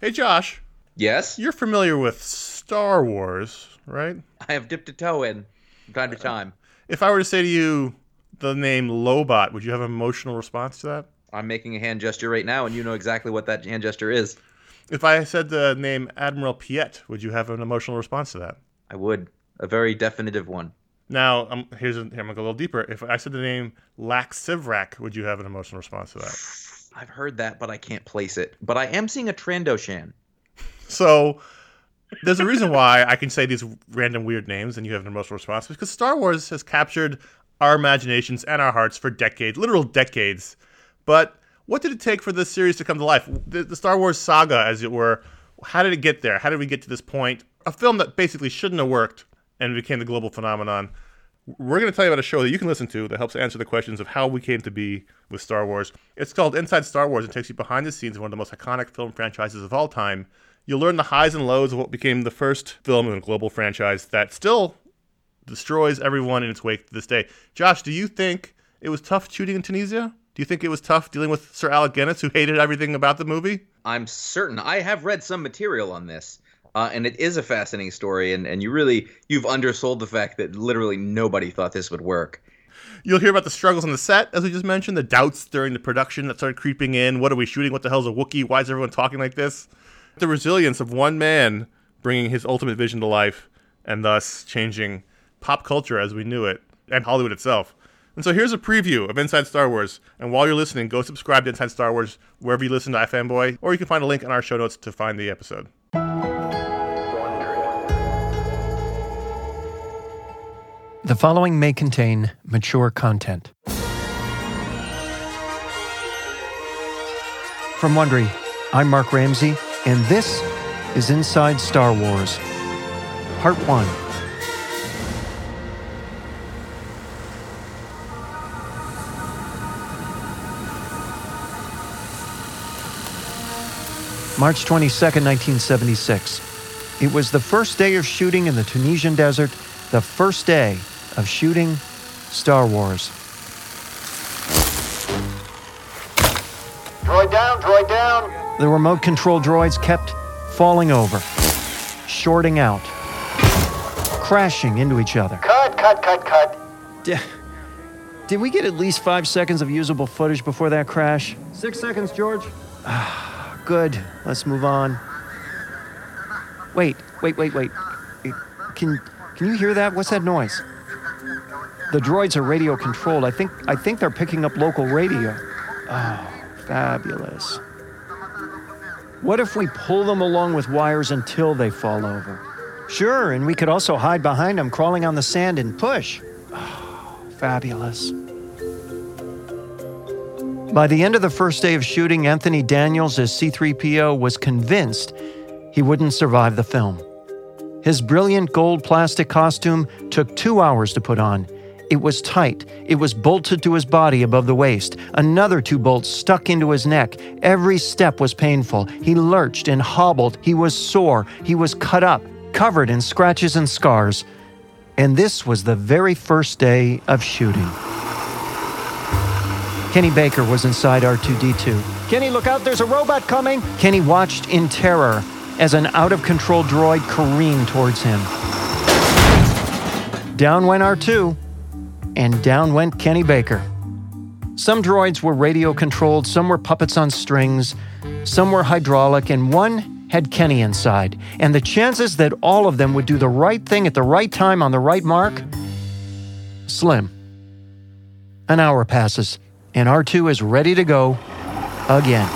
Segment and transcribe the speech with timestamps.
[0.00, 0.62] Hey, Josh,
[0.96, 4.16] Yes, you're familiar with Star Wars, right?
[4.48, 5.44] I have dipped a toe in
[5.84, 6.54] from time to time.
[6.88, 7.94] If I were to say to you
[8.38, 11.06] the name Lobot, would you have an emotional response to that?
[11.34, 14.10] I'm making a hand gesture right now, and you know exactly what that hand gesture
[14.10, 14.38] is.
[14.90, 18.56] If I said the name Admiral Piett, would you have an emotional response to that?
[18.90, 19.28] I would.
[19.58, 20.72] A very definitive one.
[21.10, 22.80] Now, um, here's a, here, I'm gonna go a little deeper.
[22.90, 26.69] If I said the name Lax Sivrak, would you have an emotional response to that?
[26.94, 28.56] I've heard that, but I can't place it.
[28.60, 30.12] But I am seeing a Trandoshan.
[30.88, 31.40] So
[32.22, 35.06] there's a reason why I can say these random weird names and you have an
[35.06, 37.18] emotional response because Star Wars has captured
[37.60, 40.56] our imaginations and our hearts for decades, literal decades.
[41.06, 43.28] But what did it take for this series to come to life?
[43.46, 45.22] The, the Star Wars saga, as it were,
[45.62, 46.38] how did it get there?
[46.38, 47.44] How did we get to this point?
[47.66, 49.26] A film that basically shouldn't have worked
[49.60, 50.90] and became the global phenomenon.
[51.46, 53.34] We're going to tell you about a show that you can listen to that helps
[53.34, 55.92] answer the questions of how we came to be with Star Wars.
[56.16, 58.36] It's called Inside Star Wars and takes you behind the scenes of one of the
[58.36, 60.26] most iconic film franchises of all time.
[60.66, 63.50] You'll learn the highs and lows of what became the first film in a global
[63.50, 64.76] franchise that still
[65.46, 67.26] destroys everyone in its wake to this day.
[67.54, 70.14] Josh, do you think it was tough shooting in Tunisia?
[70.34, 73.18] Do you think it was tough dealing with Sir Alec Guinness, who hated everything about
[73.18, 73.60] the movie?
[73.84, 74.58] I'm certain.
[74.58, 76.38] I have read some material on this,
[76.74, 78.32] uh, and it is a fascinating story.
[78.32, 82.42] And, and you really you've undersold the fact that literally nobody thought this would work.
[83.02, 85.72] You'll hear about the struggles on the set, as we just mentioned, the doubts during
[85.72, 87.20] the production that started creeping in.
[87.20, 87.72] What are we shooting?
[87.72, 88.48] What the hell's a Wookiee?
[88.48, 89.68] Why is everyone talking like this?
[90.18, 91.66] The resilience of one man
[92.02, 93.48] bringing his ultimate vision to life
[93.84, 95.02] and thus changing
[95.40, 97.74] pop culture as we knew it and Hollywood itself.
[98.16, 100.00] And so here's a preview of Inside Star Wars.
[100.18, 103.58] And while you're listening, go subscribe to Inside Star Wars wherever you listen to iFanboy,
[103.62, 105.68] or you can find a link in our show notes to find the episode.
[111.02, 113.52] The following may contain mature content.
[117.78, 118.30] From Wondery,
[118.74, 119.54] I'm Mark Ramsey,
[119.86, 120.42] and this
[120.94, 122.38] is Inside Star Wars,
[123.38, 123.86] Part 1.
[134.38, 137.02] March 22, 1976.
[137.02, 139.50] It was the first day of shooting in the Tunisian desert,
[139.90, 140.76] the first day
[141.16, 141.76] of shooting
[142.30, 143.10] Star Wars.
[147.04, 148.30] Droid down, droid down.
[148.60, 150.10] The remote control droids kept
[150.54, 151.18] falling over,
[152.06, 152.80] shorting out,
[154.22, 155.36] crashing into each other.
[155.42, 156.56] Cut, cut, cut, cut.
[157.02, 157.16] D-
[158.28, 161.36] Did we get at least five seconds of usable footage before that crash?
[161.52, 162.42] Six seconds, George.
[162.86, 163.98] Ah, good.
[164.24, 164.98] Let's move on.
[166.74, 167.70] Wait, wait, wait, wait.
[168.76, 169.00] Can
[169.36, 169.94] can you hear that?
[169.94, 170.62] What's that noise?
[171.92, 173.24] The droids are radio controlled.
[173.24, 175.36] I think I think they're picking up local radio.
[175.88, 177.58] Oh, fabulous.
[179.22, 182.40] What if we pull them along with wires until they fall over?
[182.88, 186.20] Sure, and we could also hide behind them, crawling on the sand and push.
[186.52, 188.12] Oh, fabulous.
[190.72, 195.12] By the end of the first day of shooting, Anthony Daniels as C3PO was convinced
[195.72, 197.02] he wouldn't survive the film.
[197.82, 201.46] His brilliant gold plastic costume took two hours to put on.
[201.90, 202.64] It was tight.
[202.86, 204.96] It was bolted to his body above the waist.
[205.14, 207.16] Another two bolts stuck into his neck.
[207.42, 208.84] Every step was painful.
[208.84, 210.38] He lurched and hobbled.
[210.40, 211.26] He was sore.
[211.42, 214.24] He was cut up, covered in scratches and scars.
[214.96, 217.68] And this was the very first day of shooting.
[219.92, 222.08] Kenny Baker was inside R2D2.
[222.08, 223.60] Kenny, look out, there's a robot coming!
[223.78, 225.24] Kenny watched in terror
[225.58, 228.20] as an out of control droid careened towards him.
[230.36, 231.36] Down went R2,
[232.16, 233.62] and down went Kenny Baker.
[234.56, 237.74] Some droids were radio controlled, some were puppets on strings,
[238.24, 241.18] some were hydraulic, and one had Kenny inside.
[241.38, 244.30] And the chances that all of them would do the right thing at the right
[244.30, 245.42] time on the right mark?
[246.66, 247.10] Slim.
[248.48, 249.38] An hour passes,
[249.74, 251.16] and R2 is ready to go
[251.88, 252.28] again.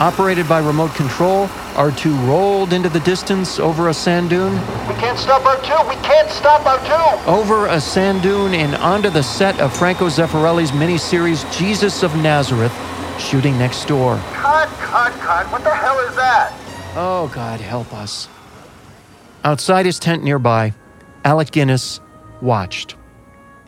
[0.00, 4.52] Operated by remote control, R2 rolled into the distance over a sand dune,
[4.86, 5.88] We can't stop R2.
[5.88, 7.26] We can't stop R2.
[7.26, 12.72] over a sand dune, and onto the set of Franco Zeffirelli's miniseries Jesus of Nazareth,
[13.18, 14.16] shooting next door.
[14.32, 15.50] Cut, cut, cut.
[15.50, 16.52] What the hell is that?
[16.94, 18.28] Oh, God, help us.
[19.44, 20.74] Outside his tent nearby,
[21.24, 22.00] Alec Guinness
[22.40, 22.96] watched.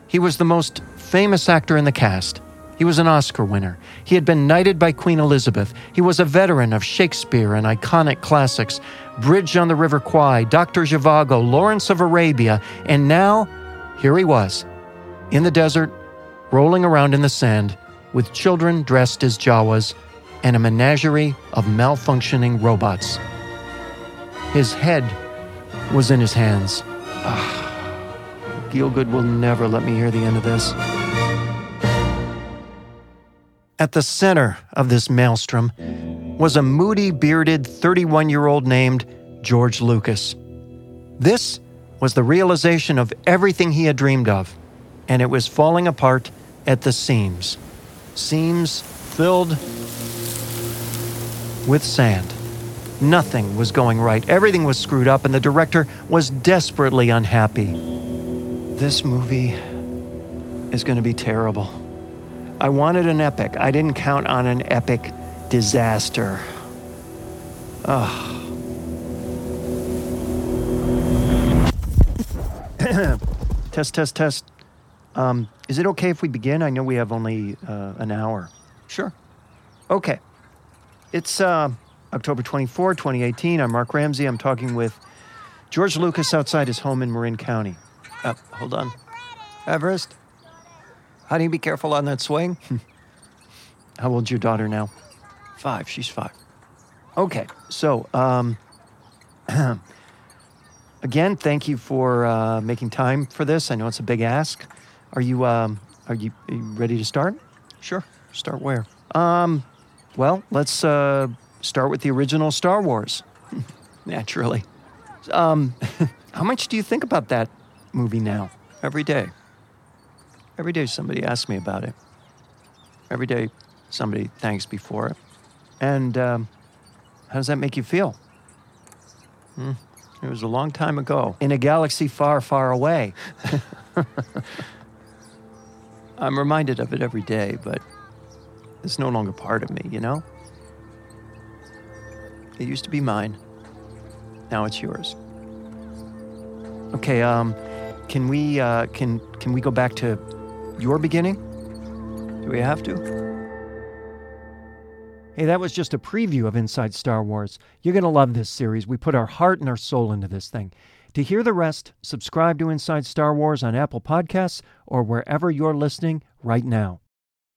[0.07, 2.41] He was the most famous actor in the cast.
[2.77, 3.77] He was an Oscar winner.
[4.03, 5.73] He had been knighted by Queen Elizabeth.
[5.93, 8.81] He was a veteran of Shakespeare and iconic classics
[9.19, 10.81] Bridge on the River Kwai, Dr.
[10.81, 13.47] Zhivago, Lawrence of Arabia, and now,
[13.99, 14.65] here he was,
[15.31, 15.91] in the desert,
[16.51, 17.77] rolling around in the sand,
[18.11, 19.93] with children dressed as Jawas
[20.43, 23.17] and a menagerie of malfunctioning robots.
[24.51, 25.03] His head
[25.93, 26.83] was in his hands.
[27.25, 30.73] Ah, Gielgud will never let me hear the end of this.
[33.77, 35.73] At the center of this maelstrom
[36.37, 39.05] was a moody, bearded 31 year old named
[39.41, 40.33] George Lucas.
[41.19, 41.59] This
[41.99, 44.55] was the realization of everything he had dreamed of,
[45.09, 46.31] and it was falling apart
[46.65, 47.57] at the seams.
[48.15, 49.49] Seams filled
[51.67, 52.33] with sand.
[53.01, 54.27] Nothing was going right.
[54.29, 57.73] Everything was screwed up, and the director was desperately unhappy.
[58.77, 59.51] This movie
[60.71, 61.84] is going to be terrible.
[62.65, 63.55] I wanted an epic.
[63.59, 65.13] I didn't count on an epic
[65.49, 66.39] disaster.
[67.85, 68.31] Ugh.
[73.71, 74.45] test, test, test.
[75.13, 76.63] Um, is it okay if we begin?
[76.63, 78.49] I know we have only uh, an hour.
[78.87, 79.13] Sure.
[79.91, 80.17] Okay.
[81.13, 81.69] It's uh,
[82.13, 83.61] October 24, 2018.
[83.61, 84.25] I'm Mark Ramsey.
[84.25, 84.99] I'm talking with
[85.69, 87.75] George Lucas outside his home in Marin County.
[88.23, 88.91] Uh, hold on.
[89.67, 90.15] Everest?
[91.27, 92.57] Honey, be careful on that swing.
[93.99, 94.91] How old's your daughter now?
[95.57, 95.89] Five.
[95.89, 96.31] She's five.
[97.17, 97.47] Okay.
[97.69, 98.57] So, um,
[101.03, 103.71] again, thank you for uh, making time for this.
[103.71, 104.65] I know it's a big ask.
[105.13, 107.35] Are you, um, are you, are you ready to start?
[107.79, 108.03] Sure.
[108.33, 108.85] Start where?
[109.13, 109.63] Um,
[110.17, 111.27] well, let's uh,
[111.61, 113.23] start with the original Star Wars.
[114.05, 114.63] Naturally.
[115.31, 115.73] Um,
[116.33, 117.49] how much do you think about that
[117.93, 118.51] movie now?
[118.83, 119.29] Every day.
[120.57, 121.93] Every day somebody asks me about it.
[123.11, 123.49] Every day
[123.89, 125.17] somebody thanks me for it.
[125.81, 126.47] And um,
[127.27, 128.15] how does that make you feel?
[129.55, 129.71] Hmm.
[130.23, 133.13] It was a long time ago, in a galaxy far, far away.
[136.17, 137.81] I'm reminded of it every day, but
[138.83, 140.23] it's no longer part of me, you know?
[142.57, 143.37] It used to be mine.
[144.49, 145.15] Now it's yours.
[146.93, 147.53] Okay, um,
[148.07, 150.17] can we uh, can can we go back to
[150.79, 151.35] your beginning?
[152.41, 153.25] Do we have to?
[155.35, 157.59] Hey, that was just a preview of Inside Star Wars.
[157.81, 158.87] You're going to love this series.
[158.87, 160.71] We put our heart and our soul into this thing.
[161.13, 165.75] To hear the rest, subscribe to Inside Star Wars on Apple Podcasts or wherever you're
[165.75, 167.01] listening right now.